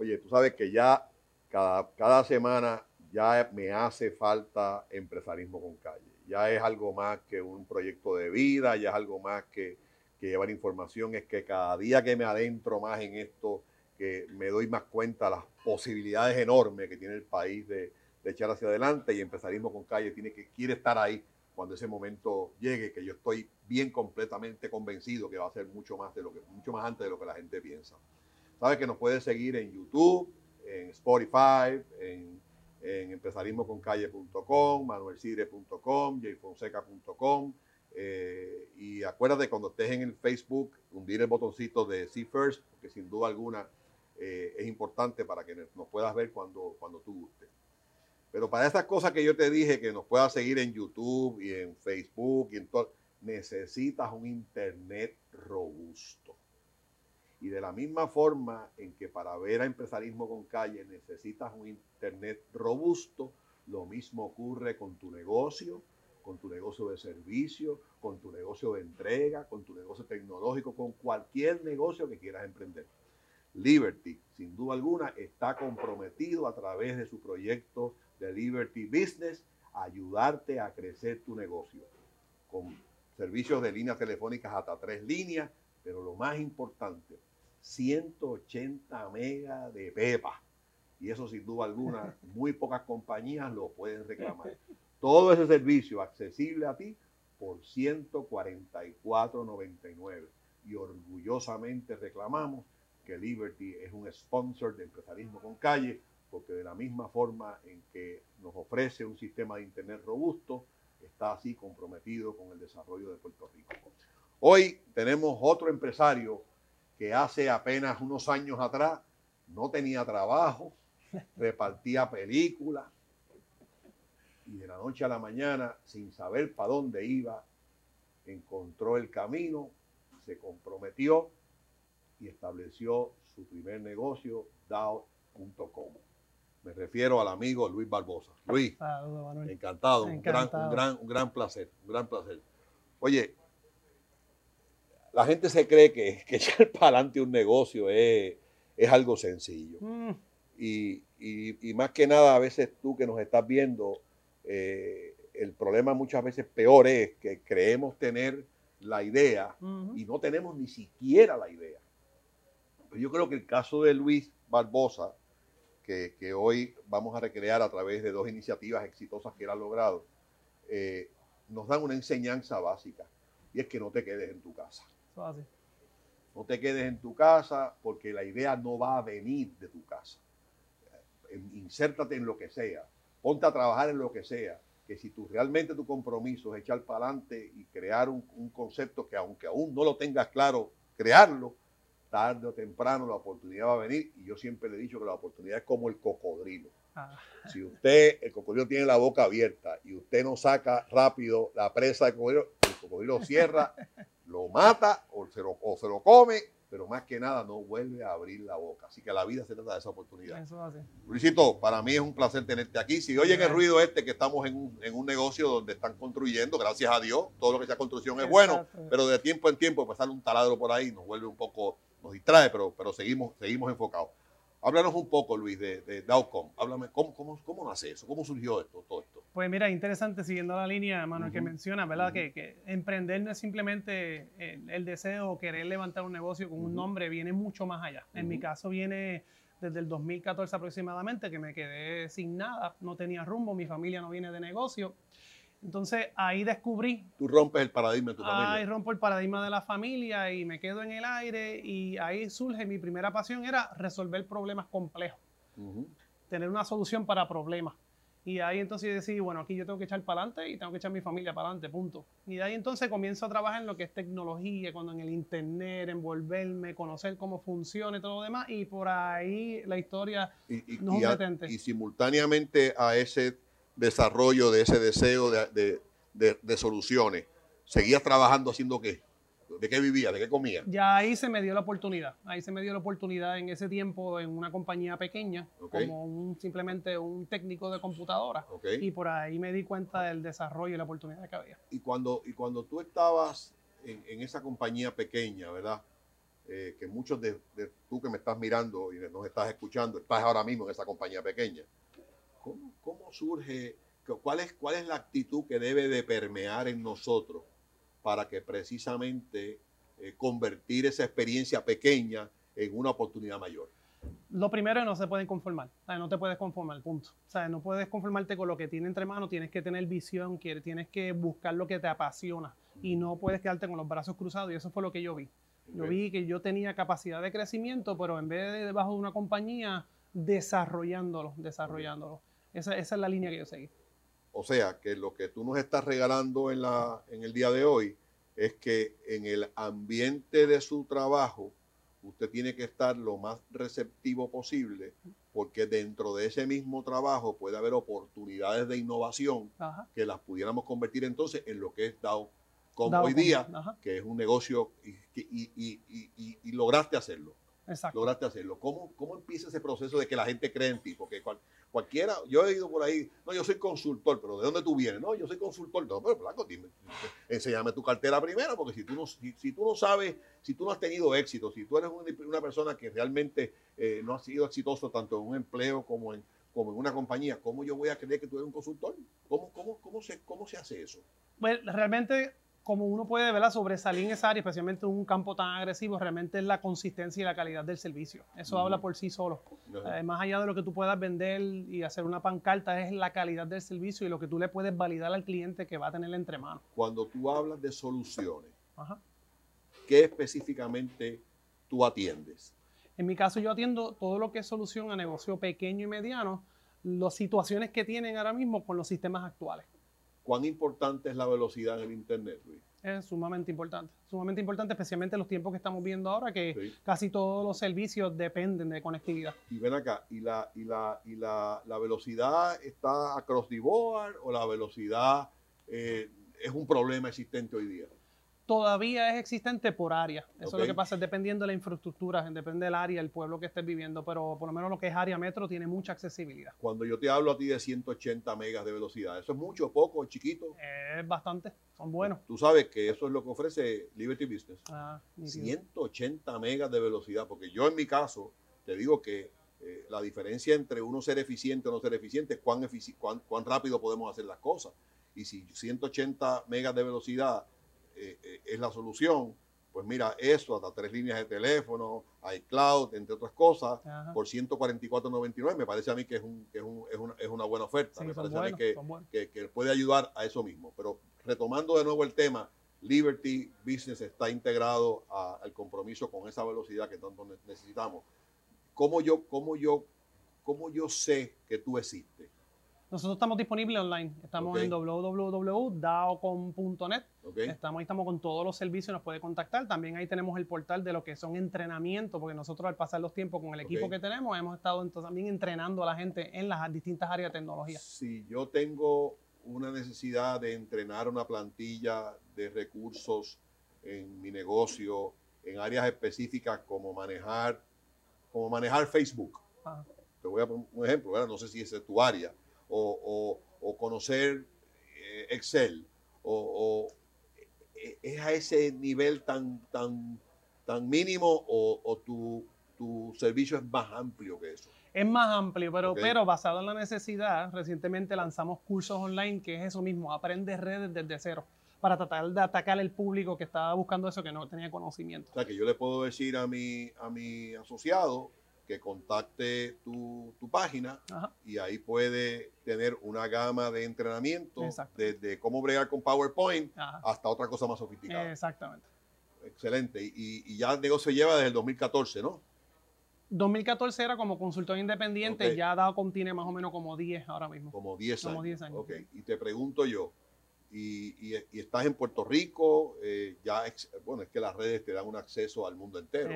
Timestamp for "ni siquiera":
160.56-161.36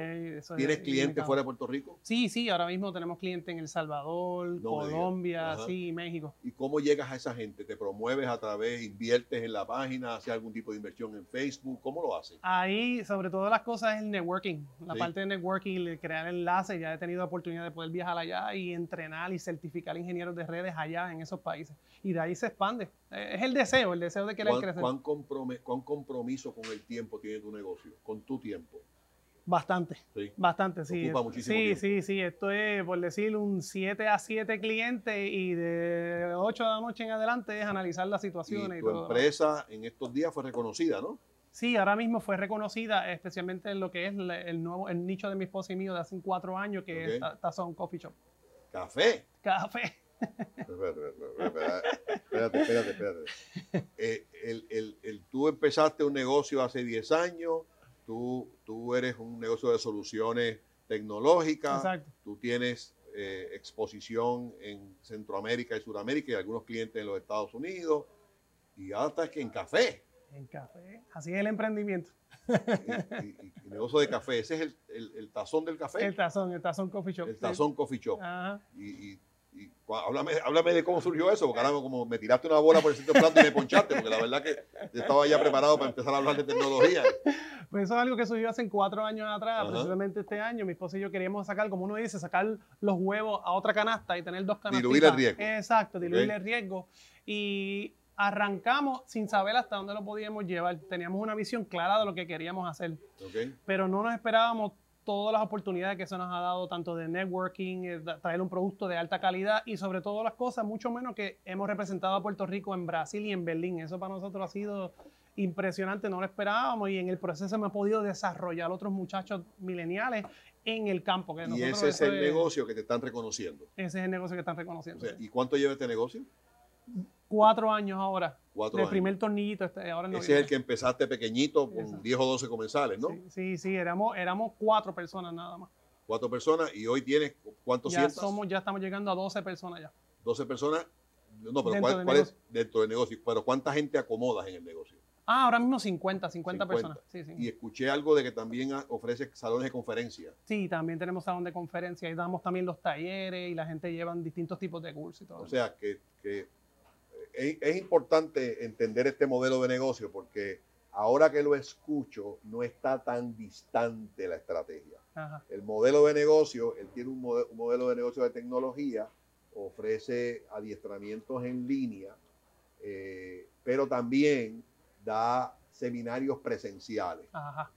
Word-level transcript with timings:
¿Tienes 0.56 0.78
clientes 0.78 1.24
fuera 1.24 1.42
de 1.42 1.44
Puerto 1.44 1.66
Rico? 1.66 1.98
Sí, 2.02 2.28
sí, 2.28 2.48
ahora 2.48 2.66
mismo 2.66 2.92
tenemos 2.92 3.18
clientes 3.18 3.52
en 3.52 3.60
El 3.60 3.68
Salvador, 3.68 4.60
Colombia, 4.60 5.56
sí, 5.66 5.92
México. 5.92 6.34
¿Y 6.42 6.50
cómo 6.50 6.80
llegas 6.80 7.12
a 7.12 7.16
esa 7.16 7.34
gente? 7.34 7.64
¿Te 7.64 7.76
promueves 7.76 8.26
a 8.26 8.38
través, 8.38 8.82
inviertes 8.82 9.42
en 9.42 9.52
la 9.52 9.66
página, 9.66 10.16
haces 10.16 10.32
algún 10.32 10.52
tipo 10.52 10.72
de 10.72 10.78
inversión 10.78 11.14
en 11.16 11.26
Facebook? 11.26 11.80
¿Cómo 11.80 12.02
lo 12.02 12.16
haces? 12.16 12.38
Ahí, 12.42 13.04
sobre 13.04 13.30
todo 13.30 13.48
las 13.48 13.62
cosas 13.62 13.96
es 13.96 14.02
el 14.02 14.10
networking, 14.10 14.64
la 14.86 14.94
parte 14.94 15.20
de 15.20 15.26
networking, 15.26 15.96
crear 15.98 16.26
enlaces, 16.26 16.80
ya 16.80 16.94
he 16.94 16.98
tenido 16.98 17.18
la 17.18 17.26
oportunidad 17.26 17.62
de 17.62 17.70
poder 17.70 17.90
viajar 17.90 18.18
allá 18.18 18.54
y 18.54 18.72
entrenar 18.72 19.32
y 19.32 19.38
certificar 19.38 19.96
ingenieros 19.96 20.34
de 20.34 20.44
redes 20.44 20.74
allá 20.76 21.12
en 21.12 21.20
esos 21.20 21.40
países. 21.40 21.76
Y 22.02 22.12
de 22.12 22.20
ahí 22.20 22.34
se 22.34 22.48
expande. 22.48 22.88
Es 23.10 23.42
el 23.42 23.54
deseo, 23.54 23.94
el 23.94 24.00
deseo 24.00 24.23
de 24.26 24.34
¿Cuán, 24.80 24.98
¿cuán, 25.62 25.80
compromiso 25.82 26.54
con 26.54 26.64
el 26.66 26.82
tiempo 26.84 27.18
tiene 27.20 27.40
tu 27.40 27.50
negocio? 27.52 27.92
Con 28.02 28.22
tu 28.22 28.38
tiempo. 28.38 28.80
Bastante. 29.46 29.98
Bastante, 30.36 30.84
sí. 30.86 31.04
Ocupa 31.10 31.22
muchísimo 31.22 31.54
sí, 31.54 31.62
tiempo. 31.64 31.80
sí, 31.80 32.02
sí. 32.02 32.20
Esto 32.20 32.50
es, 32.50 32.82
por 32.84 32.98
decir, 32.98 33.36
un 33.36 33.60
7 33.60 34.08
a 34.08 34.18
7 34.18 34.58
clientes 34.58 35.14
y 35.30 35.52
de 35.54 36.32
8 36.34 36.62
de 36.64 36.68
la 36.70 36.80
noche 36.80 37.04
en 37.04 37.10
adelante 37.10 37.60
es 37.60 37.66
analizar 37.66 38.06
las 38.06 38.22
situaciones. 38.22 38.76
Y 38.76 38.78
Y 38.78 38.80
tu 38.80 38.86
todo. 38.90 39.02
empresa 39.02 39.66
en 39.68 39.84
estos 39.84 40.12
días 40.14 40.32
fue 40.32 40.44
reconocida, 40.44 41.00
¿no? 41.02 41.18
Sí, 41.50 41.76
ahora 41.76 41.94
mismo 41.94 42.20
fue 42.20 42.36
reconocida, 42.38 43.12
especialmente 43.12 43.70
en 43.70 43.80
lo 43.80 43.90
que 43.90 44.06
es 44.06 44.14
el 44.14 44.62
nuevo 44.62 44.88
el 44.88 45.04
nicho 45.06 45.28
de 45.28 45.36
mi 45.36 45.44
esposa 45.44 45.72
y 45.72 45.76
mío 45.76 45.92
de 45.94 46.00
hace 46.00 46.18
cuatro 46.22 46.56
años, 46.58 46.82
que 46.84 47.04
Ok. 47.04 47.08
es 47.12 47.20
Ta- 47.20 47.36
Tazón 47.38 47.74
Coffee 47.74 47.98
Shop. 48.00 48.14
Café. 48.72 49.26
Café. 49.42 49.94
Espérate, 52.46 52.90
espérate, 52.90 52.90
espérate. 52.90 53.88
Eh, 53.98 54.26
el- 54.44 54.66
el- 54.70 54.98
el- 55.02 55.24
tú 55.30 55.48
empezaste 55.48 56.04
un 56.04 56.12
negocio 56.12 56.62
hace 56.62 56.84
10 56.84 57.10
años, 57.12 57.62
tú, 58.06 58.50
tú 58.64 58.94
eres 58.94 59.16
un 59.18 59.38
negocio 59.40 59.70
de 59.70 59.78
soluciones 59.78 60.58
tecnológicas, 60.86 61.78
Exacto. 61.78 62.10
tú 62.22 62.36
tienes 62.36 62.94
eh, 63.16 63.50
exposición 63.54 64.52
en 64.60 64.96
Centroamérica 65.00 65.76
y 65.76 65.80
Sudamérica 65.80 66.32
y 66.32 66.34
algunos 66.34 66.64
clientes 66.64 67.00
en 67.00 67.06
los 67.06 67.16
Estados 67.20 67.54
Unidos, 67.54 68.06
y 68.76 68.90
ahora 68.92 69.10
estás 69.10 69.30
que 69.30 69.40
en 69.40 69.50
café, 69.50 70.02
En 70.32 70.46
café. 70.48 71.04
Así 71.12 71.32
es 71.32 71.38
el 71.38 71.46
emprendimiento. 71.46 72.10
y, 72.48 73.26
y- 73.26 73.52
y 73.64 73.68
negocio 73.68 74.00
de 74.00 74.08
café, 74.08 74.40
ese 74.40 74.56
es 74.56 74.60
el, 74.88 75.12
el- 75.16 75.30
tazón 75.30 75.64
del 75.64 75.78
café, 75.78 76.04
El 76.04 76.16
Tazón, 76.16 76.52
el 76.52 76.60
Tazón 76.60 76.90
Coffee 76.90 77.12
Shop. 77.14 77.28
el 77.28 77.38
tazón 77.38 77.72
coffee 77.74 77.98
shop. 78.00 78.20
Ajá. 78.20 78.60
Y, 78.74 79.12
y- 79.12 79.20
háblame, 79.88 80.32
háblame 80.44 80.72
de 80.72 80.84
cómo 80.84 81.00
surgió 81.00 81.30
eso, 81.30 81.46
porque 81.46 81.60
ahora 81.60 81.72
como 81.72 82.06
me 82.06 82.18
tiraste 82.18 82.48
una 82.48 82.58
bola 82.58 82.80
por 82.80 82.92
el 82.92 82.96
sitio 82.96 83.12
plato 83.12 83.40
y 83.40 83.44
me 83.44 83.52
ponchaste, 83.52 83.94
porque 83.94 84.10
la 84.10 84.20
verdad 84.20 84.42
que 84.42 84.66
yo 84.92 85.00
estaba 85.02 85.26
ya 85.26 85.40
preparado 85.40 85.76
para 85.76 85.90
empezar 85.90 86.14
a 86.14 86.18
hablar 86.18 86.36
de 86.36 86.44
tecnología. 86.44 87.02
Pues 87.70 87.84
eso 87.84 87.94
es 87.94 88.00
algo 88.00 88.16
que 88.16 88.24
surgió 88.24 88.48
hace 88.48 88.68
cuatro 88.68 89.04
años 89.04 89.26
atrás, 89.28 89.62
Ajá. 89.62 89.70
precisamente 89.70 90.20
este 90.20 90.40
año. 90.40 90.64
Mi 90.64 90.72
esposa 90.72 90.96
y 90.96 91.00
yo 91.00 91.10
queríamos 91.10 91.46
sacar, 91.46 91.68
como 91.68 91.84
uno 91.84 91.96
dice, 91.96 92.18
sacar 92.18 92.56
los 92.80 92.96
huevos 92.98 93.40
a 93.44 93.52
otra 93.52 93.74
canasta 93.74 94.16
y 94.16 94.22
tener 94.22 94.44
dos 94.44 94.58
canastas. 94.58 94.82
Diluir 94.82 95.04
el 95.04 95.14
riesgo. 95.14 95.42
Exacto, 95.42 95.98
diluir 95.98 96.30
el 96.30 96.42
riesgo. 96.42 96.88
Y 97.26 97.94
arrancamos 98.16 99.02
sin 99.06 99.28
saber 99.28 99.56
hasta 99.56 99.76
dónde 99.76 99.94
lo 99.94 100.04
podíamos 100.04 100.44
llevar. 100.44 100.78
Teníamos 100.88 101.20
una 101.20 101.34
visión 101.34 101.64
clara 101.64 101.98
de 101.98 102.04
lo 102.04 102.14
que 102.14 102.26
queríamos 102.26 102.68
hacer, 102.70 102.92
pero 103.66 103.88
no 103.88 104.02
nos 104.02 104.14
esperábamos 104.14 104.72
todas 105.04 105.32
las 105.32 105.42
oportunidades 105.42 105.96
que 105.96 106.04
eso 106.04 106.18
nos 106.18 106.32
ha 106.32 106.40
dado, 106.40 106.66
tanto 106.68 106.96
de 106.96 107.08
networking, 107.08 107.84
eh, 107.84 108.00
traer 108.20 108.40
un 108.40 108.48
producto 108.48 108.88
de 108.88 108.96
alta 108.96 109.20
calidad 109.20 109.62
y 109.66 109.76
sobre 109.76 110.00
todo 110.00 110.24
las 110.24 110.34
cosas, 110.34 110.64
mucho 110.64 110.90
menos 110.90 111.14
que 111.14 111.38
hemos 111.44 111.68
representado 111.68 112.14
a 112.14 112.22
Puerto 112.22 112.46
Rico 112.46 112.74
en 112.74 112.86
Brasil 112.86 113.24
y 113.24 113.32
en 113.32 113.44
Berlín. 113.44 113.80
Eso 113.80 113.98
para 113.98 114.14
nosotros 114.14 114.42
ha 114.48 114.52
sido 114.52 114.94
impresionante, 115.36 116.08
no 116.08 116.20
lo 116.20 116.26
esperábamos 116.26 116.90
y 116.90 116.98
en 116.98 117.08
el 117.08 117.18
proceso 117.18 117.54
hemos 117.54 117.72
podido 117.72 118.02
desarrollar 118.02 118.70
otros 118.70 118.92
muchachos 118.92 119.42
mileniales 119.58 120.24
en 120.64 120.88
el 120.88 121.02
campo. 121.02 121.34
Que 121.34 121.46
Y 121.48 121.62
ese 121.62 121.88
es 121.88 122.00
el 122.00 122.20
negocio 122.20 122.66
que 122.66 122.74
te 122.74 122.80
están 122.80 123.00
reconociendo. 123.00 123.64
Ese 123.76 123.98
es 123.98 124.04
el 124.04 124.10
negocio 124.10 124.36
que 124.36 124.40
están 124.40 124.56
O 124.56 124.58
reconociendo. 124.58 125.06
¿Y 125.18 125.28
cuánto 125.28 125.56
lleva 125.56 125.72
este 125.72 125.88
negocio? 125.88 126.22
Cuatro 127.28 127.70
años 127.70 127.98
ahora. 127.98 128.38
Cuatro 128.54 128.78
años. 128.78 128.90
primer 128.90 129.18
tornillito 129.18 129.64
este, 129.64 129.90
ahora 129.90 130.08
Ese 130.16 130.32
es 130.34 130.40
el 130.40 130.46
que 130.46 130.54
empezaste 130.54 131.06
pequeñito 131.08 131.68
con 131.68 131.80
Exacto. 131.80 132.02
10 132.02 132.16
o 132.18 132.24
12 132.26 132.48
comensales, 132.48 132.98
¿no? 133.00 133.08
Sí, 133.08 133.22
sí, 133.28 133.58
sí, 133.58 133.74
éramos, 133.74 134.16
éramos 134.16 134.52
cuatro 134.58 134.94
personas 134.94 135.34
nada 135.34 135.58
más. 135.58 135.70
Cuatro 136.06 136.30
personas 136.30 136.74
y 136.74 136.86
hoy 136.86 137.02
tienes, 137.02 137.34
¿cuántos 137.64 137.92
Ya, 137.92 138.00
sientas? 138.00 138.16
somos, 138.20 138.46
ya 138.46 138.58
estamos 138.58 138.80
llegando 138.80 139.10
a 139.10 139.14
12 139.14 139.42
personas 139.42 139.80
ya. 139.80 139.92
12 140.24 140.46
personas. 140.46 140.86
No, 141.40 141.64
pero 141.64 141.72
Dentro 141.74 141.80
¿cuál, 141.80 141.96
del 141.96 142.04
cuál 142.04 142.16
es 142.18 142.22
negocio. 142.22 142.44
dentro 142.50 142.80
del 142.82 142.88
negocio? 142.90 143.18
Pero 143.26 143.44
¿cuánta 143.44 143.72
gente 143.72 143.98
acomodas 143.98 144.46
en 144.46 144.54
el 144.54 144.64
negocio? 144.64 144.96
Ah, 145.26 145.46
ahora 145.46 145.58
mismo 145.58 145.78
50, 145.80 146.30
50, 146.30 146.64
50. 146.64 146.66
personas. 146.68 146.98
Sí, 147.08 147.24
sí. 147.24 147.34
Y 147.38 147.48
escuché 147.48 147.88
algo 147.90 148.14
de 148.14 148.22
que 148.22 148.30
también 148.30 148.70
ofreces 148.88 149.30
salones 149.32 149.64
de 149.64 149.70
conferencia. 149.72 150.32
Sí, 150.44 150.68
también 150.68 150.98
tenemos 150.98 151.24
salón 151.24 151.42
de 151.44 151.52
conferencia 151.52 152.08
y 152.10 152.14
damos 152.14 152.42
también 152.42 152.66
los 152.66 152.78
talleres 152.80 153.50
y 153.50 153.54
la 153.54 153.66
gente 153.66 153.90
lleva 153.90 154.14
distintos 154.16 154.58
tipos 154.58 154.82
de 154.82 154.92
cursos 154.92 155.22
y 155.22 155.24
todo. 155.24 155.38
O 155.40 155.46
sea, 155.48 155.74
que, 155.74 155.98
que 156.22 156.46
es, 157.34 157.58
es 157.60 157.76
importante 157.76 158.64
entender 158.64 159.06
este 159.06 159.26
modelo 159.26 159.60
de 159.62 159.68
negocio 159.68 160.10
porque 160.10 160.60
ahora 160.92 161.30
que 161.30 161.42
lo 161.42 161.54
escucho, 161.54 162.38
no 162.44 162.62
está 162.62 163.02
tan 163.02 163.36
distante 163.36 164.28
la 164.28 164.36
estrategia. 164.36 164.98
Ajá. 165.14 165.44
El 165.50 165.62
modelo 165.62 166.06
de 166.06 166.14
negocio, 166.14 166.76
él 166.76 166.88
tiene 166.94 167.10
un, 167.10 167.24
un 167.24 167.56
modelo 167.56 167.88
de 167.88 167.96
negocio 167.96 168.22
de 168.22 168.30
tecnología, 168.30 169.08
ofrece 169.54 170.44
adiestramientos 170.50 171.44
en 171.44 171.66
línea, 171.66 172.14
eh, 172.80 173.48
pero 173.62 173.86
también 173.86 174.62
da 175.04 175.56
seminarios 175.72 176.38
presenciales. 176.38 177.26
Ajá. 177.32 177.70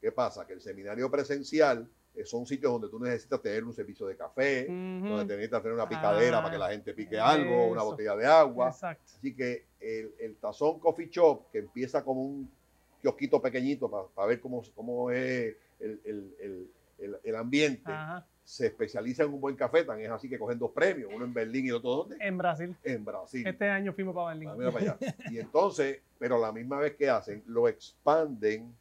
¿Qué 0.00 0.10
pasa? 0.10 0.46
Que 0.46 0.54
el 0.54 0.60
seminario 0.60 1.10
presencial 1.10 1.88
son 2.24 2.46
sitios 2.46 2.70
donde 2.72 2.88
tú 2.88 2.98
necesitas 3.00 3.40
tener 3.40 3.64
un 3.64 3.72
servicio 3.72 4.06
de 4.06 4.16
café, 4.16 4.66
Ujú. 4.68 5.08
donde 5.08 5.24
te 5.24 5.32
necesitas 5.34 5.62
tener 5.62 5.74
una 5.74 5.88
picadera 5.88 6.38
Ah, 6.38 6.42
para 6.42 6.52
que 6.52 6.58
la 6.58 6.70
gente 6.70 6.92
pique 6.94 7.18
algo, 7.18 7.68
una 7.68 7.82
botella 7.82 8.14
de 8.16 8.26
agua. 8.26 8.68
Exacto. 8.68 9.12
Así 9.18 9.34
que 9.34 9.64
el, 9.80 10.12
el 10.20 10.36
Tazón 10.36 10.78
Coffee 10.78 11.08
Shop, 11.10 11.50
que 11.50 11.58
empieza 11.58 12.04
como 12.04 12.22
un 12.22 12.50
kiosquito 13.00 13.40
pequeñito 13.40 13.90
para 14.14 14.28
ver 14.28 14.40
cómo, 14.40 14.62
cómo 14.74 15.10
es 15.10 15.56
el, 15.80 16.00
el- 16.04 16.68
el- 17.24 17.34
ambiente, 17.34 17.90
Ajá. 17.90 18.24
se 18.44 18.66
especializa 18.66 19.24
en 19.24 19.32
un 19.34 19.40
buen 19.40 19.56
café, 19.56 19.82
tan 19.82 19.98
es 20.00 20.08
así 20.10 20.28
que 20.28 20.38
cogen 20.38 20.58
dos 20.58 20.70
premios, 20.70 21.10
uno 21.12 21.24
en 21.24 21.34
Berlín 21.34 21.66
y 21.66 21.72
otro 21.72 21.90
¿dónde? 21.90 22.16
En 22.20 22.38
Brasil. 22.38 22.76
En 22.84 23.04
Brasil. 23.04 23.44
Este 23.44 23.68
año 23.68 23.92
fuimos 23.92 24.14
para 24.14 24.28
Berlín. 24.28 24.50
Ah, 24.50 24.54
mira 24.56 24.70
para 24.70 24.92
allá. 24.92 25.14
Y 25.30 25.38
entonces, 25.38 26.00
pero 26.18 26.38
la 26.38 26.52
misma 26.52 26.78
vez 26.78 26.94
que 26.94 27.08
hacen, 27.10 27.42
lo 27.46 27.66
expanden 27.66 28.72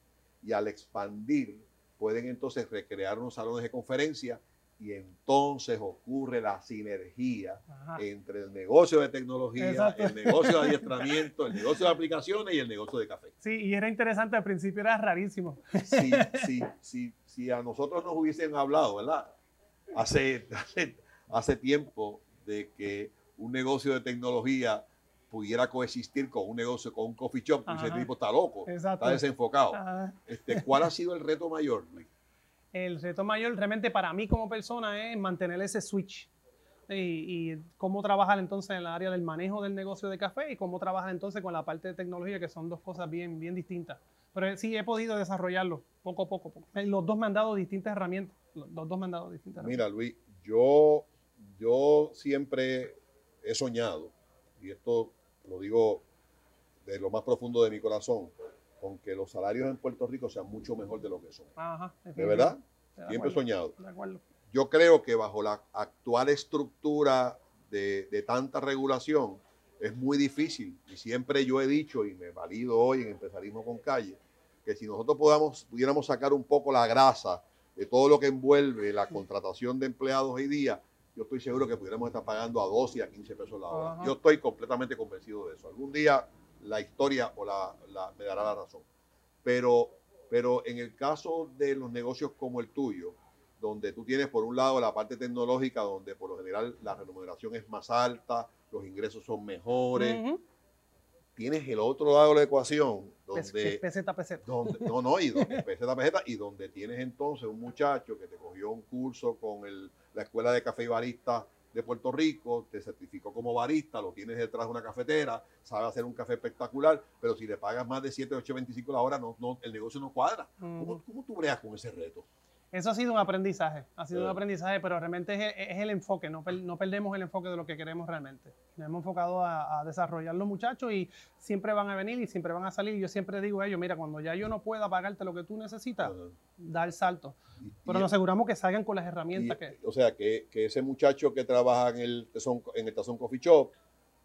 y 0.44 0.52
al 0.52 0.68
expandir 0.68 1.58
pueden 2.02 2.28
entonces 2.28 2.68
recrear 2.68 3.20
unos 3.20 3.36
salones 3.36 3.62
de 3.62 3.70
conferencia 3.70 4.40
y 4.80 4.94
entonces 4.94 5.78
ocurre 5.80 6.42
la 6.42 6.60
sinergia 6.60 7.62
Ajá. 7.70 7.98
entre 8.02 8.40
el 8.40 8.52
negocio 8.52 9.00
de 9.02 9.10
tecnología, 9.10 9.70
Exacto. 9.70 10.06
el 10.06 10.16
negocio 10.16 10.60
de 10.60 10.68
adiestramiento, 10.68 11.46
el 11.46 11.54
negocio 11.54 11.86
de 11.86 11.92
aplicaciones 11.92 12.56
y 12.56 12.58
el 12.58 12.68
negocio 12.68 12.98
de 12.98 13.08
café. 13.08 13.28
Sí, 13.38 13.52
y 13.52 13.76
era 13.76 13.88
interesante, 13.88 14.36
al 14.36 14.44
principio 14.44 14.82
era 14.82 14.98
rarísimo. 14.98 15.60
Si, 15.84 16.12
si, 16.44 16.64
si, 16.82 17.14
si 17.24 17.52
a 17.52 17.62
nosotros 17.62 18.04
nos 18.04 18.16
hubiesen 18.16 18.56
hablado, 18.56 18.96
¿verdad? 18.96 19.28
Hace, 19.96 20.48
hace, 20.56 20.98
hace 21.30 21.56
tiempo 21.56 22.20
de 22.48 22.72
que 22.76 23.12
un 23.38 23.52
negocio 23.52 23.94
de 23.94 24.02
tecnología 24.02 24.84
pudiera 25.32 25.70
coexistir 25.70 26.30
con 26.30 26.48
un 26.48 26.58
negocio, 26.58 26.92
con 26.92 27.06
un 27.06 27.14
coffee 27.14 27.42
shop, 27.42 27.64
ese 27.74 27.90
tipo 27.92 28.14
está 28.14 28.30
loco, 28.30 28.66
Exacto. 28.68 29.06
está 29.06 29.14
desenfocado. 29.14 29.74
Ajá. 29.74 30.14
Este, 30.28 30.62
¿Cuál 30.62 30.84
ha 30.84 30.90
sido 30.90 31.16
el 31.16 31.22
reto 31.22 31.50
mayor, 31.50 31.88
Luis? 31.94 32.08
El 32.74 33.02
reto 33.02 33.24
mayor 33.24 33.56
realmente 33.56 33.90
para 33.92 34.12
mí 34.12 34.28
como 34.28 34.50
persona 34.50 35.10
es 35.10 35.18
mantener 35.18 35.62
ese 35.62 35.80
switch 35.80 36.30
y, 36.90 37.54
y 37.54 37.64
cómo 37.78 38.02
trabajar 38.02 38.40
entonces 38.40 38.72
en 38.72 38.78
el 38.78 38.88
área 38.88 39.10
del 39.10 39.22
manejo 39.22 39.62
del 39.62 39.74
negocio 39.74 40.10
de 40.10 40.18
café 40.18 40.52
y 40.52 40.58
cómo 40.58 40.80
trabajar 40.80 41.12
entonces 41.12 41.42
con 41.42 41.54
la 41.54 41.64
parte 41.64 41.88
de 41.88 41.94
tecnología, 41.94 42.38
que 42.38 42.50
son 42.50 42.68
dos 42.68 42.82
cosas 42.82 43.10
bien, 43.10 43.40
bien 43.40 43.56
distintas. 43.56 44.00
Pero 44.34 44.58
sí 44.58 44.76
he 44.76 44.84
podido 44.84 45.18
desarrollarlo 45.18 45.82
poco 46.04 46.24
a 46.24 46.30
poco. 46.30 46.50
poco. 46.52 46.68
Los 46.74 47.06
dos 47.06 47.18
me 47.18 47.26
han 47.26 47.34
dado 47.34 47.56
distintas 47.56 47.94
herramientas. 47.94 48.36
Los 48.54 48.88
dos 48.88 49.00
me 49.00 49.06
han 49.06 49.12
dado 49.12 49.32
distintas 49.32 49.64
Mira, 49.64 49.88
Luis, 49.88 50.14
yo, 50.44 51.06
yo 51.58 52.12
siempre 52.14 52.98
he 53.44 53.56
soñado, 53.56 54.12
y 54.62 54.72
esto 54.72 55.14
lo 55.48 55.60
digo 55.60 56.02
de 56.86 57.00
lo 57.00 57.10
más 57.10 57.24
profundo 57.24 57.64
de 57.64 57.70
mi 57.70 57.80
corazón, 57.80 58.30
con 58.80 58.98
que 59.00 59.16
los 59.16 59.32
salarios 59.32 59.70
en 59.70 59.78
Puerto 59.78 60.08
Rico 60.08 60.30
sean 60.30 60.48
mucho 60.48 60.76
mejor 60.76 61.02
de 61.02 61.10
lo 61.10 61.22
que 61.22 61.32
son. 61.32 61.46
Ajá, 61.56 61.94
¿De 62.04 62.26
verdad? 62.26 62.58
De 62.98 63.08
Siempre 63.10 63.30
he 63.30 63.34
soñado. 63.34 63.74
De. 63.78 64.20
Yo 64.52 64.70
creo 64.70 65.02
que 65.02 65.16
bajo 65.16 65.44
la 65.44 65.62
actual 65.72 66.30
estructura 66.30 67.38
de, 67.70 68.08
de 68.12 68.22
tanta 68.24 68.60
regulación 68.60 69.38
es 69.80 69.96
muy 69.96 70.18
difícil. 70.18 70.78
Y 70.88 70.98
siempre 70.98 71.46
yo 71.46 71.62
he 71.62 71.68
dicho, 71.68 72.06
y 72.06 72.14
me 72.16 72.32
valido 72.32 72.78
hoy 72.78 73.02
en 73.02 73.10
Empresarismo 73.10 73.64
con 73.64 73.78
Calle, 73.80 74.18
que 74.64 74.76
si 74.76 74.86
nosotros 74.86 75.18
podamos, 75.18 75.66
pudiéramos 75.66 76.06
sacar 76.06 76.34
un 76.34 76.44
poco 76.44 76.72
la 76.72 76.86
grasa 76.88 77.44
de 77.76 77.86
todo 77.86 78.08
lo 78.08 78.20
que 78.20 78.28
envuelve 78.28 78.94
la 78.94 79.08
contratación 79.08 79.80
de 79.80 79.88
empleados 79.88 80.32
hoy 80.32 80.48
día, 80.48 80.82
yo 81.16 81.24
estoy 81.24 81.40
seguro 81.42 81.68
que 81.68 81.78
pudiéramos 81.78 82.08
estar 82.08 82.24
pagando 82.24 82.62
a 82.62 82.66
12 82.68 83.00
y 83.00 83.02
a 83.02 83.10
15 83.10 83.36
pesos 83.36 83.60
la 83.60 83.68
hora. 83.68 83.92
Ajá. 83.94 84.06
Yo 84.06 84.14
estoy 84.14 84.40
completamente 84.40 84.96
convencido 84.96 85.48
de 85.48 85.56
eso. 85.56 85.68
Algún 85.68 85.92
día 85.92 86.28
la 86.64 86.80
historia 86.80 87.34
o 87.36 87.44
la, 87.46 87.76
la- 87.90 88.12
me 88.18 88.26
dará 88.26 88.44
la 88.44 88.56
razón. 88.56 88.82
Pero, 89.44 89.90
pero 90.30 90.64
en 90.66 90.78
el 90.78 90.96
caso 90.96 91.50
de 91.58 91.76
los 91.76 91.92
negocios 91.92 92.32
como 92.38 92.62
el 92.62 92.70
tuyo, 92.70 93.14
donde 93.60 93.94
tú 93.94 94.04
tienes 94.04 94.28
por 94.28 94.44
un 94.44 94.56
lado 94.56 94.80
la 94.80 94.94
parte 94.94 95.18
tecnológica, 95.18 95.82
donde 95.82 96.16
por 96.16 96.30
lo 96.30 96.38
general 96.38 96.78
la 96.82 96.96
remuneración 96.96 97.56
es 97.56 97.68
más 97.70 97.90
alta, 97.90 98.48
los 98.72 98.86
ingresos 98.86 99.24
son 99.26 99.44
mejores. 99.46 100.16
Tienes 101.42 101.68
el 101.68 101.80
otro 101.80 102.14
lado 102.14 102.30
de 102.30 102.36
la 102.36 102.44
ecuación, 102.44 103.10
donde, 103.26 103.80
peseta, 103.82 104.16
peseta. 104.16 104.44
donde 104.46 104.78
no, 104.80 105.02
no, 105.02 105.20
y 105.20 105.30
donde 105.32 105.64
peseta, 105.64 105.96
peseta, 105.96 106.22
y 106.28 106.36
donde 106.36 106.70
tienes 106.70 107.00
entonces 107.00 107.48
un 107.48 107.60
muchacho 107.60 108.16
que 108.20 108.28
te 108.28 108.36
cogió 108.36 108.70
un 108.70 108.82
curso 108.84 109.36
con 109.36 109.66
el- 109.66 109.90
la 110.14 110.22
escuela 110.22 110.52
de 110.52 110.62
café 110.62 110.84
y 110.84 110.88
barista 110.88 111.48
de 111.74 111.82
Puerto 111.82 112.12
Rico, 112.12 112.68
te 112.70 112.80
certificó 112.82 113.34
como 113.34 113.54
barista, 113.56 114.00
lo 114.02 114.12
tienes 114.12 114.38
detrás 114.38 114.66
de 114.68 114.72
una 114.72 114.84
cafetera, 114.84 115.44
sabe 115.64 115.88
hacer 115.88 116.04
un 116.06 116.14
café 116.14 116.34
espectacular, 116.34 117.02
pero 117.20 117.36
si 117.36 117.48
le 117.48 117.58
pagas 117.58 117.88
más 117.88 118.04
de 118.04 118.12
7, 118.12 118.36
8.25 118.36 118.92
la 118.92 119.00
hora, 119.00 119.18
no, 119.18 119.36
no, 119.40 119.58
el 119.64 119.72
negocio 119.74 120.00
no 120.00 120.12
cuadra. 120.14 120.48
¿Cómo, 120.60 121.02
¿Cómo, 121.06 121.24
tú 121.26 121.34
breas 121.36 121.60
con 121.60 121.74
ese 121.74 121.90
reto? 121.90 122.24
Eso 122.72 122.90
ha 122.90 122.96
sido 122.96 123.12
un 123.12 123.20
aprendizaje, 123.20 123.84
ha 123.98 124.06
sido 124.06 124.24
un 124.24 124.30
aprendizaje, 124.30 124.80
pero 124.80 124.98
realmente 124.98 125.34
es, 125.34 125.78
el 125.78 125.90
enfoque, 125.90 126.30
no, 126.30 126.42
no, 126.42 126.78
perdemos 126.78 127.14
el 127.18 127.24
enfoque 127.24 127.50
de 127.50 127.58
lo 127.58 127.66
que 127.66 127.76
queremos 127.76 128.08
realmente. 128.08 128.54
Nos 128.78 128.88
hemos 128.88 129.00
enfocado 129.00 129.44
a, 129.44 129.84
desarrollar 129.86 130.34
los 130.36 130.48
muchachos 130.48 130.90
y 130.94 131.10
siempre 131.38 131.74
van 131.74 131.90
a 131.90 131.96
venir 131.98 132.22
y 132.22 132.28
siempre 132.28 132.54
van 132.54 132.64
a 132.64 132.72
salir. 132.72 132.96
Yo 132.96 133.10
siempre 133.10 133.42
digo 133.42 133.60
a 133.60 133.68
ellos, 133.68 133.78
mira, 133.78 133.98
cuando 133.98 134.22
ya 134.22 134.36
yo 134.36 134.48
no 134.48 134.64
pueda 134.64 134.88
pagarte 134.88 135.26
lo 135.26 135.34
que 135.34 135.44
tú 135.44 135.58
necesitas, 135.58 136.14
da 136.58 136.86
el 136.86 136.94
salto. 136.94 137.36
pero 137.86 138.00
nos 138.00 138.14
aseguramos 138.14 138.48
que 138.48 138.56
salgan 138.56 138.86
con 138.86 138.96
las 138.96 139.06
herramientas 139.06 139.58
que... 139.58 139.78
O 139.84 139.92
sea, 139.92 140.16
que, 140.16 140.48
ese 140.54 140.82
muchacho 140.82 141.34
que 141.34 141.44
trabaja 141.44 141.90
en 141.90 141.98
el, 141.98 142.30
Tazón, 142.32 142.64
en 142.76 142.88
el 142.88 142.94
Tazón 142.94 143.18
Coffee 143.18 143.40
Shop 143.40 143.72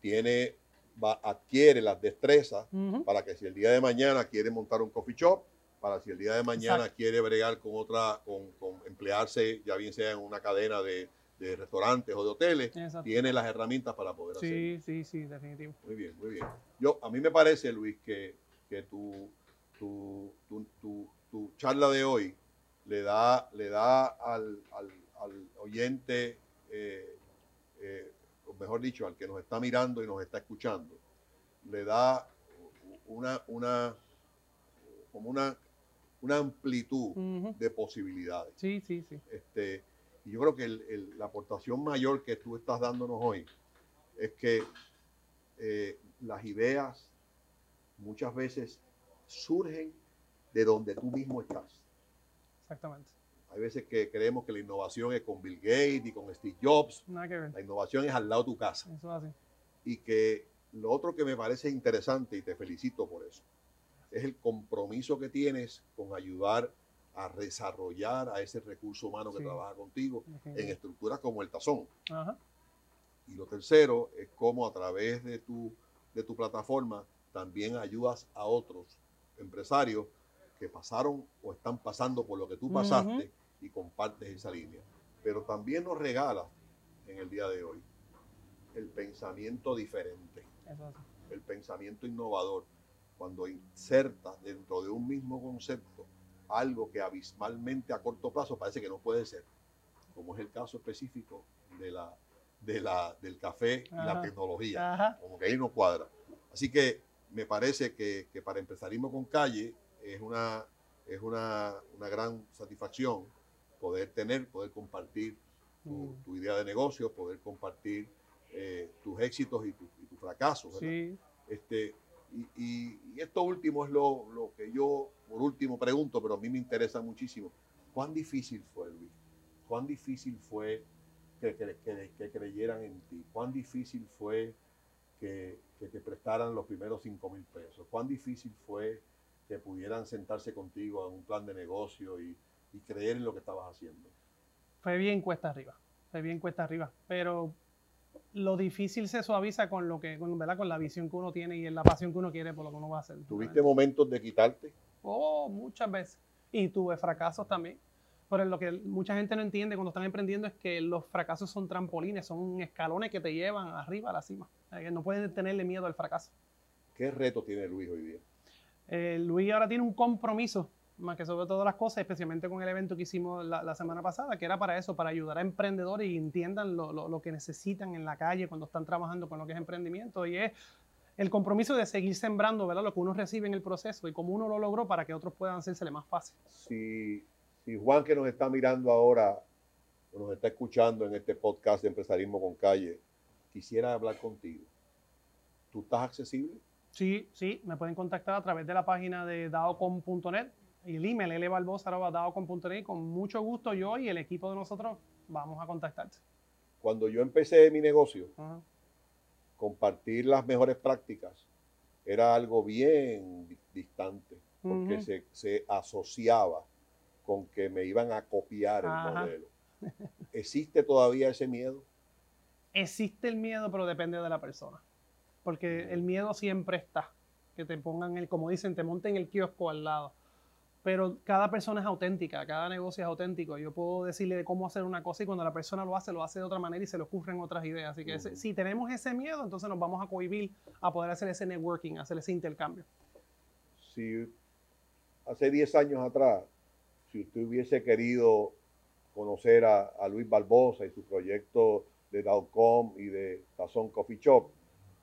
tiene, 0.00 0.54
va, 1.02 1.18
adquiere 1.20 1.82
las 1.82 2.00
destrezas 2.00 2.68
para 3.04 3.24
que 3.24 3.34
si 3.34 3.44
el 3.44 3.54
día 3.54 3.70
de 3.70 3.80
mañana 3.80 4.24
quiere 4.26 4.52
montar 4.52 4.82
un 4.82 4.90
coffee 4.90 5.16
shop, 5.16 5.42
para 5.86 6.00
si 6.00 6.10
el 6.10 6.18
día 6.18 6.34
de 6.34 6.42
mañana 6.42 6.88
quiere 6.88 7.20
bregar 7.20 7.60
con 7.60 7.70
otra, 7.76 8.20
con, 8.24 8.82
emplearse, 8.86 9.62
ya 9.64 9.76
bien 9.76 9.92
sea 9.92 10.10
en 10.10 10.18
una 10.18 10.40
cadena 10.40 10.82
de, 10.82 11.08
restaurantes 11.38 12.12
o 12.16 12.24
de 12.24 12.30
hoteles, 12.30 12.72
tiene 13.04 13.32
las 13.32 13.46
herramientas 13.46 13.94
para 13.94 14.12
poder 14.12 14.36
hacerlo. 14.36 14.56
Sí, 14.56 14.80
sí, 14.80 15.04
sí, 15.04 15.24
definitivo. 15.26 15.74
Muy 15.84 15.94
bien, 15.94 16.16
muy 16.18 16.30
bien. 16.30 16.46
Yo, 16.80 16.98
a 17.02 17.08
mí 17.08 17.20
me 17.20 17.30
parece, 17.30 17.70
Luis, 17.70 17.98
que, 18.04 18.34
que 18.68 18.82
tu, 18.82 19.30
tu, 19.78 20.34
tu, 20.50 21.52
charla 21.56 21.88
de 21.90 22.02
hoy 22.02 22.34
le 22.86 23.02
da, 23.02 23.48
le 23.52 23.68
da 23.68 24.06
al, 24.06 24.58
oyente, 25.58 26.36
eh, 26.68 27.16
eh, 27.80 28.12
o 28.44 28.54
mejor 28.54 28.80
dicho, 28.80 29.06
al 29.06 29.14
que 29.14 29.28
nos 29.28 29.38
está 29.38 29.60
mirando 29.60 30.02
y 30.02 30.06
nos 30.08 30.20
está 30.20 30.38
escuchando, 30.38 30.98
le 31.70 31.84
da 31.84 32.28
una, 33.06 33.40
una, 33.46 33.94
como 35.12 35.30
una 35.30 35.56
una 36.26 36.38
amplitud 36.38 37.14
de 37.56 37.70
posibilidades. 37.70 38.52
Sí, 38.56 38.80
sí, 38.80 39.04
sí. 39.08 39.20
Este, 39.30 39.84
y 40.24 40.32
yo 40.32 40.40
creo 40.40 40.56
que 40.56 40.68
la 41.16 41.26
aportación 41.26 41.82
mayor 41.84 42.24
que 42.24 42.36
tú 42.36 42.56
estás 42.56 42.80
dándonos 42.80 43.18
hoy 43.22 43.46
es 44.18 44.32
que 44.32 44.62
eh, 45.58 45.98
las 46.20 46.44
ideas 46.44 47.08
muchas 47.98 48.34
veces 48.34 48.80
surgen 49.26 49.92
de 50.52 50.64
donde 50.64 50.94
tú 50.94 51.10
mismo 51.10 51.40
estás. 51.40 51.80
Exactamente. 52.62 53.08
Hay 53.50 53.60
veces 53.60 53.84
que 53.84 54.10
creemos 54.10 54.44
que 54.44 54.52
la 54.52 54.58
innovación 54.58 55.12
es 55.12 55.22
con 55.22 55.40
Bill 55.40 55.60
Gates 55.60 56.06
y 56.06 56.12
con 56.12 56.34
Steve 56.34 56.56
Jobs. 56.60 57.04
Nada 57.06 57.28
que 57.28 57.38
ver. 57.38 57.52
La 57.52 57.60
innovación 57.60 58.04
es 58.04 58.12
al 58.12 58.28
lado 58.28 58.42
de 58.42 58.46
tu 58.46 58.56
casa. 58.56 58.92
Eso 58.92 59.10
así. 59.12 59.28
Y 59.84 59.98
que 59.98 60.48
lo 60.72 60.90
otro 60.90 61.14
que 61.14 61.24
me 61.24 61.36
parece 61.36 61.70
interesante, 61.70 62.36
y 62.36 62.42
te 62.42 62.56
felicito 62.56 63.06
por 63.06 63.24
eso, 63.24 63.44
es 64.16 64.24
el 64.24 64.36
compromiso 64.36 65.18
que 65.18 65.28
tienes 65.28 65.82
con 65.94 66.14
ayudar 66.14 66.72
a 67.14 67.28
desarrollar 67.28 68.28
a 68.30 68.40
ese 68.40 68.60
recurso 68.60 69.08
humano 69.08 69.32
que 69.32 69.42
trabaja 69.42 69.74
contigo 69.74 70.24
en 70.44 70.68
estructuras 70.68 71.18
como 71.20 71.42
el 71.42 71.50
tazón. 71.50 71.86
Y 73.26 73.34
lo 73.34 73.46
tercero 73.46 74.10
es 74.16 74.28
cómo 74.34 74.66
a 74.66 74.72
través 74.72 75.22
de 75.24 75.38
tu, 75.38 75.72
de 76.14 76.22
tu 76.22 76.34
plataforma 76.34 77.04
también 77.32 77.76
ayudas 77.76 78.26
a 78.34 78.44
otros 78.44 78.98
empresarios 79.36 80.06
que 80.58 80.68
pasaron 80.68 81.26
o 81.42 81.52
están 81.52 81.78
pasando 81.78 82.24
por 82.24 82.38
lo 82.38 82.48
que 82.48 82.56
tú 82.56 82.72
pasaste 82.72 83.30
y 83.60 83.68
compartes 83.68 84.28
esa 84.28 84.50
línea. 84.50 84.82
Pero 85.22 85.42
también 85.42 85.84
nos 85.84 85.98
regalas 85.98 86.46
en 87.06 87.18
el 87.18 87.28
día 87.28 87.48
de 87.48 87.62
hoy 87.64 87.82
el 88.74 88.88
pensamiento 88.88 89.74
diferente, 89.74 90.42
el 91.30 91.40
pensamiento 91.40 92.06
innovador 92.06 92.64
cuando 93.18 93.48
insertas 93.48 94.42
dentro 94.42 94.82
de 94.82 94.90
un 94.90 95.06
mismo 95.06 95.40
concepto 95.42 96.06
algo 96.48 96.90
que 96.90 97.00
abismalmente 97.00 97.92
a 97.92 98.00
corto 98.00 98.30
plazo 98.30 98.56
parece 98.56 98.80
que 98.80 98.88
no 98.88 98.98
puede 98.98 99.24
ser, 99.26 99.44
como 100.14 100.34
es 100.34 100.40
el 100.40 100.50
caso 100.50 100.76
específico 100.76 101.44
de 101.78 101.90
la, 101.90 102.14
de 102.60 102.80
la, 102.80 103.16
del 103.20 103.38
café 103.38 103.84
y 103.90 103.94
la 103.94 104.20
tecnología, 104.20 105.18
como 105.20 105.38
que 105.38 105.46
ahí 105.46 105.56
no 105.56 105.68
cuadra. 105.68 106.08
Así 106.52 106.70
que 106.70 107.02
me 107.30 107.46
parece 107.46 107.94
que, 107.94 108.28
que, 108.32 108.40
para 108.40 108.60
empezarismo 108.60 109.10
con 109.10 109.24
calle 109.24 109.74
es 110.02 110.20
una, 110.20 110.64
es 111.06 111.20
una, 111.20 111.74
una 111.96 112.08
gran 112.08 112.46
satisfacción 112.52 113.24
poder 113.80 114.10
tener, 114.10 114.48
poder 114.48 114.70
compartir 114.70 115.36
tu, 115.82 116.16
mm. 116.26 116.36
idea 116.36 116.56
de 116.56 116.64
negocio, 116.64 117.12
poder 117.12 117.40
compartir 117.40 118.08
eh, 118.50 118.90
tus 119.02 119.20
éxitos 119.20 119.66
y, 119.66 119.70
y 119.70 120.06
tus 120.06 120.18
fracasos. 120.18 120.78
Sí. 120.78 121.18
Este, 121.48 121.94
y, 122.56 123.20
esto 123.20 123.42
último 123.42 123.84
es 123.84 123.90
lo, 123.90 124.52
que 124.56 124.70
yo, 124.70 125.10
por 125.28 125.40
último, 125.40 125.78
pregunto, 125.78 126.20
pero 126.20 126.34
a 126.34 126.36
mí 126.38 126.50
me 126.50 126.58
interesa 126.58 127.00
muchísimo. 127.00 127.50
¿Cuán 127.94 128.12
difícil 128.12 128.62
fue, 128.74 128.90
Luis? 128.90 129.10
¿Cuán 129.66 129.86
difícil 129.86 130.38
fue 130.38 130.84
que, 131.40 131.56
que, 131.56 132.30
creyeran 132.30 132.82
en 132.82 133.00
ti? 133.08 133.24
¿Cuán 133.32 133.52
difícil 133.52 134.06
fue 134.18 134.54
que, 135.18 135.58
te 135.78 136.00
prestaran 136.00 136.54
los 136.54 136.66
primeros 136.66 137.02
5 137.02 137.30
mil 137.30 137.44
pesos? 137.44 137.86
¿Cuán 137.90 138.06
difícil 138.06 138.52
fue 138.66 139.00
que 139.48 139.58
pudieran 139.58 140.06
sentarse 140.06 140.52
contigo 140.52 141.08
en 141.08 141.14
un 141.14 141.22
plan 141.22 141.46
de 141.46 141.54
negocio 141.54 142.20
y, 142.20 142.36
y 142.74 142.80
creer 142.80 143.16
en 143.16 143.24
lo 143.24 143.32
que 143.32 143.38
estabas 143.38 143.70
haciendo? 143.70 144.10
Fue 144.82 144.98
bien 144.98 145.22
cuesta 145.22 145.48
arriba, 145.48 145.74
fue 146.10 146.20
bien 146.20 146.38
cuesta 146.38 146.64
arriba, 146.64 146.92
pero 147.08 147.54
lo 148.36 148.56
difícil 148.56 149.08
se 149.08 149.22
suaviza 149.22 149.68
con 149.68 149.88
lo 149.88 149.98
que, 149.98 150.18
con, 150.18 150.38
¿verdad? 150.38 150.58
con 150.58 150.68
la 150.68 150.76
visión 150.76 151.08
que 151.08 151.16
uno 151.16 151.32
tiene 151.32 151.56
y 151.56 151.70
la 151.70 151.82
pasión 151.82 152.12
que 152.12 152.18
uno 152.18 152.30
quiere 152.30 152.52
por 152.52 152.64
lo 152.64 152.70
que 152.70 152.76
uno 152.76 152.88
va 152.90 152.98
a 152.98 153.00
hacer. 153.00 153.16
¿Tuviste 153.26 153.62
momentos 153.62 154.08
de 154.10 154.20
quitarte? 154.20 154.72
Oh, 155.02 155.48
muchas 155.48 155.90
veces. 155.90 156.18
Y 156.52 156.68
tuve 156.68 156.96
fracasos 156.98 157.48
también. 157.48 157.78
Pero 158.28 158.44
lo 158.44 158.58
que 158.58 158.72
mucha 158.72 159.14
gente 159.14 159.34
no 159.36 159.42
entiende 159.42 159.74
cuando 159.76 159.90
están 159.90 160.02
emprendiendo 160.02 160.46
es 160.46 160.52
que 160.54 160.80
los 160.80 161.06
fracasos 161.06 161.48
son 161.50 161.66
trampolines, 161.66 162.26
son 162.26 162.60
escalones 162.60 163.10
que 163.10 163.20
te 163.20 163.32
llevan 163.32 163.68
arriba 163.68 164.10
a 164.10 164.12
la 164.12 164.22
cima. 164.22 164.48
no 164.92 165.02
pueden 165.02 165.32
tenerle 165.32 165.64
miedo 165.64 165.86
al 165.86 165.94
fracaso. 165.94 166.30
¿Qué 166.94 167.10
reto 167.10 167.42
tiene 167.42 167.66
Luis 167.68 167.88
hoy 167.88 168.02
día? 168.02 168.18
Eh, 168.88 169.18
Luis 169.18 169.50
ahora 169.50 169.68
tiene 169.68 169.82
un 169.82 169.94
compromiso 169.94 170.70
más 170.98 171.16
que 171.16 171.26
sobre 171.26 171.46
todas 171.46 171.64
las 171.64 171.74
cosas, 171.74 171.98
especialmente 171.98 172.48
con 172.48 172.62
el 172.62 172.68
evento 172.68 172.96
que 172.96 173.02
hicimos 173.02 173.44
la, 173.44 173.74
semana 173.74 174.02
pasada, 174.02 174.36
que 174.38 174.44
era 174.44 174.58
para 174.58 174.78
eso, 174.78 174.96
para 174.96 175.10
ayudar 175.10 175.38
a 175.38 175.40
emprendedores 175.42 176.08
y 176.08 176.16
entiendan 176.16 176.76
lo, 176.76 176.92
lo, 176.92 177.20
que 177.20 177.32
necesitan 177.32 177.94
en 177.94 178.04
la 178.04 178.16
calle 178.16 178.48
cuando 178.48 178.66
están 178.66 178.86
trabajando 178.86 179.28
con 179.28 179.38
lo 179.38 179.46
que 179.46 179.52
es 179.52 179.58
emprendimiento. 179.58 180.24
Y 180.26 180.38
es 180.38 180.52
el 181.16 181.28
compromiso 181.28 181.76
de 181.76 181.84
seguir 181.84 182.14
sembrando 182.14 182.66
¿verdad? 182.66 182.82
lo 182.82 182.94
que 182.94 183.00
uno 183.00 183.12
recibe 183.12 183.46
en 183.46 183.54
el 183.54 183.62
proceso 183.62 184.08
y 184.08 184.12
cómo 184.12 184.32
uno 184.32 184.48
lo 184.48 184.58
logró 184.58 184.86
para 184.86 185.04
que 185.04 185.12
otros 185.12 185.34
puedan 185.34 185.58
hacérsele 185.58 185.90
más 185.90 186.06
fácil. 186.06 186.36
Si, 186.48 187.24
si 187.64 187.76
Juan 187.76 188.02
que 188.02 188.16
nos 188.16 188.26
está 188.26 188.48
mirando 188.48 188.90
ahora, 188.90 189.38
o 190.12 190.18
nos 190.18 190.32
está 190.32 190.48
escuchando 190.48 191.06
en 191.06 191.14
este 191.14 191.34
podcast 191.34 191.82
de 191.82 191.88
Empresarismo 191.88 192.40
con 192.40 192.54
Calle, 192.54 193.00
quisiera 193.52 193.92
hablar 193.92 194.18
contigo, 194.18 194.64
¿tú 195.70 195.80
estás 195.80 196.00
accesible? 196.00 196.58
Sí, 196.90 197.28
sí, 197.34 197.60
me 197.64 197.76
pueden 197.76 197.94
contactar 197.94 198.36
a 198.36 198.42
través 198.42 198.66
de 198.66 198.72
la 198.72 198.86
página 198.86 199.26
de 199.26 199.50
daocom.net 199.50 200.48
el 200.86 201.04
email 201.04 201.40
lbarbosa.com.net. 201.40 202.84
Con 202.84 203.08
mucho 203.08 203.40
gusto 203.40 203.74
yo 203.74 203.98
y 203.98 204.08
el 204.08 204.18
equipo 204.18 204.50
de 204.50 204.56
nosotros 204.56 204.98
vamos 205.28 205.62
a 205.62 205.66
contactarte. 205.66 206.18
Cuando 206.80 207.08
yo 207.08 207.20
empecé 207.20 207.70
mi 207.70 207.80
negocio, 207.80 208.28
compartir 209.56 210.26
las 210.26 210.46
mejores 210.46 210.76
prácticas 210.76 211.46
era 212.04 212.34
algo 212.34 212.62
bien 212.62 213.58
distante, 213.74 214.36
porque 214.62 215.02
se, 215.02 215.24
se, 215.32 215.64
asociaba 215.68 216.64
con 217.24 217.46
que 217.46 217.68
me 217.68 217.84
iban 217.84 218.12
a 218.12 218.22
copiar 218.22 218.84
el 218.84 219.14
modelo. 219.14 219.46
¿Existe 220.32 220.84
todavía 220.84 221.30
ese 221.30 221.48
miedo? 221.48 221.82
Existe 222.72 223.26
el 223.28 223.36
miedo, 223.36 223.70
pero 223.72 223.86
depende 223.86 224.18
de 224.18 224.28
la 224.28 224.40
persona. 224.40 224.80
Porque 225.42 225.92
el 225.92 226.02
miedo 226.02 226.34
siempre 226.34 226.76
está. 226.76 227.10
Que 227.56 227.64
te 227.64 227.78
pongan 227.78 228.16
el, 228.18 228.28
como 228.28 228.50
dicen, 228.50 228.74
te 228.74 228.84
monten 228.84 229.16
el 229.16 229.28
kiosco 229.28 229.70
al 229.70 229.82
lado 229.82 230.12
pero 230.86 231.18
cada 231.24 231.50
persona 231.50 231.80
es 231.80 231.86
auténtica, 231.88 232.46
cada 232.46 232.68
negocio 232.68 233.02
es 233.02 233.08
auténtico. 233.08 233.58
Yo 233.58 233.72
puedo 233.72 234.04
decirle 234.04 234.36
de 234.36 234.44
cómo 234.44 234.68
hacer 234.68 234.84
una 234.84 235.02
cosa 235.02 235.24
y 235.24 235.26
cuando 235.26 235.42
la 235.42 235.52
persona 235.52 235.84
lo 235.84 235.96
hace, 235.96 236.12
lo 236.12 236.22
hace 236.22 236.38
de 236.38 236.44
otra 236.44 236.60
manera 236.60 236.84
y 236.84 236.86
se 236.86 236.96
le 236.96 237.02
ocurren 237.02 237.40
otras 237.40 237.64
ideas. 237.64 237.90
Así 237.90 238.04
que 238.04 238.20
si 238.20 238.54
tenemos 238.54 238.88
ese 238.92 239.12
miedo, 239.12 239.42
entonces 239.42 239.68
nos 239.68 239.80
vamos 239.80 240.00
a 240.00 240.08
cohibir 240.08 240.52
a 240.80 240.92
poder 240.92 241.10
hacer 241.10 241.26
ese 241.26 241.44
networking, 241.44 241.96
hacer 241.96 242.18
ese 242.18 242.30
intercambio. 242.30 242.84
Si 243.96 244.32
hace 245.26 245.50
10 245.50 245.74
años 245.74 246.08
atrás, 246.08 246.44
si 247.10 247.22
usted 247.22 247.42
hubiese 247.42 247.82
querido 247.82 248.52
conocer 249.12 249.64
a, 249.64 249.90
Luis 250.08 250.28
Barbosa 250.28 250.86
y 250.86 250.92
su 250.92 251.02
proyecto 251.02 251.84
de 252.12 252.22
Dowcom 252.22 252.92
y 252.96 253.06
de 253.06 253.42
Tazón 253.56 253.88
Coffee 253.88 254.18
Shop, 254.20 254.52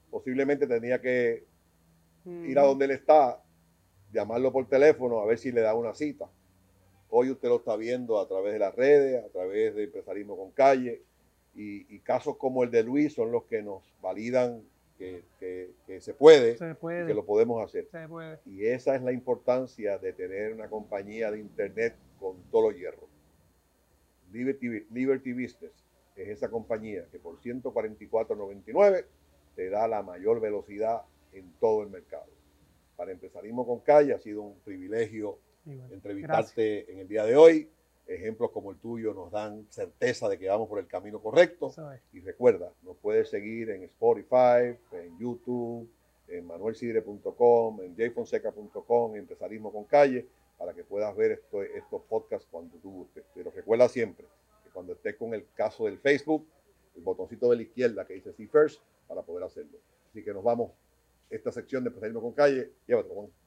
posiblemente 0.10 0.66
tenía 0.66 1.02
que 1.02 1.44
ir 2.26 2.58
a 2.58 2.62
donde 2.64 2.86
él 2.86 2.92
está 2.92 3.44
llamarlo 4.14 4.52
por 4.52 4.68
teléfono 4.68 5.20
a 5.20 5.26
ver 5.26 5.38
si 5.38 5.52
le 5.52 5.62
da 5.62 5.74
una 5.74 5.94
cita. 5.94 6.30
Hoy 7.10 7.32
usted 7.32 7.50
lo 7.50 7.58
está 7.58 7.76
viendo 7.76 8.20
a 8.20 8.28
través 8.28 8.54
de 8.54 8.60
las 8.60 8.74
redes, 8.76 9.24
a 9.24 9.30
través 9.30 9.76
de 9.76 9.84
Empresarismo 9.84 10.38
con 10.38 10.52
Calle, 10.52 11.02
Y, 11.56 12.00
casos 12.00 12.38
como 12.38 12.64
el 12.64 12.72
de 12.72 12.84
Luis 12.84 13.14
son 13.14 13.32
los 13.32 13.44
que 13.44 13.62
nos 13.62 13.84
validan 14.02 14.64
que, 14.98 15.24
se, 16.00 16.14
puede, 16.14 16.56
que 16.56 17.14
lo 17.14 17.26
podemos 17.26 17.64
hacer. 17.64 17.88
Y 18.46 18.66
esa 18.66 18.96
es 18.96 19.04
la 19.04 19.12
importancia 19.12 19.98
de 19.98 20.14
tener 20.14 20.54
una 20.54 20.70
compañía 20.70 21.30
de 21.30 21.40
Internet 21.40 21.96
con 22.20 22.42
todo 22.50 22.72
los 22.72 22.80
hierro. 22.80 23.08
Liberty, 24.32 24.86
Liberty 24.92 25.34
Business 25.34 25.74
es 26.16 26.30
esa 26.30 26.50
compañía 26.50 27.06
que 27.12 27.20
por 27.20 27.40
144.99 27.40 29.06
te 29.56 29.70
da 29.70 29.88
la 29.88 30.02
mayor 30.02 30.40
velocidad 30.40 31.04
en 31.34 31.52
todo 31.60 31.84
el 31.84 31.90
mercado. 31.90 32.26
Para 32.96 33.12
Empresarismo 33.12 33.66
con 33.66 33.80
Calle 33.80 34.14
ha 34.14 34.20
sido 34.20 34.42
un 34.42 34.60
privilegio 34.60 35.40
entrevistarte 35.66 36.92
en 36.92 37.00
el 37.00 37.08
día 37.08 37.26
de 37.26 37.36
hoy. 37.36 37.70
Ejemplos 38.06 38.52
como 38.52 38.72
el 38.72 38.78
tuyo 38.78 39.14
nos 39.14 39.32
dan 39.32 39.66
certeza 39.70 40.28
de 40.28 40.38
que 40.38 40.50
vamos 40.50 40.68
por 40.68 40.80
el 40.80 40.88
camino 40.88 41.22
correcto. 41.22 41.74
Y 42.12 42.20
recuerda, 42.20 42.72
nos 42.84 42.98
puedes 42.98 43.30
seguir 43.30 43.70
en 43.70 43.84
Spotify, 43.84 44.78
en 44.92 45.18
YouTube, 45.18 45.90
en 46.28 46.46
manuelsidre.com, 46.46 47.82
en 47.82 47.96
jfonseca.com, 47.96 49.14
en 49.14 49.22
Empresarismo 49.22 49.72
con 49.72 49.86
Calle, 49.86 50.28
para 50.58 50.74
que 50.74 50.84
puedas 50.84 51.16
ver 51.16 51.44
estos 51.76 52.02
podcasts 52.04 52.48
cuando 52.52 52.78
tú 52.78 52.92
gustes. 52.92 53.24
Pero 53.34 53.52
recuerda 53.52 53.88
siempre 53.88 54.26
que 54.64 54.70
cuando 54.70 54.94
estés 54.94 55.16
con 55.16 55.34
el 55.34 55.46
caso 55.54 55.86
del 55.86 55.98
Facebook, 56.00 56.46
el 56.96 57.04
botoncito 57.04 57.50
de 57.50 57.56
la 57.56 57.62
izquierda 57.64 58.06
que 58.06 58.16
dice 58.16 58.34
See 58.34 58.48
First, 58.48 58.82
para 59.08 59.22
poder 59.22 59.46
hacerlo. 59.46 59.78
Así 60.10 60.24
que 60.24 60.34
nos 60.34 60.44
vamos 60.44 60.72
esta 61.36 61.52
sección 61.52 61.84
de 61.84 61.90
Empresarismo 61.90 62.22
con 62.22 62.34
Calle. 62.34 62.74
Llévatelo, 62.88 63.16
Juan. 63.16 63.43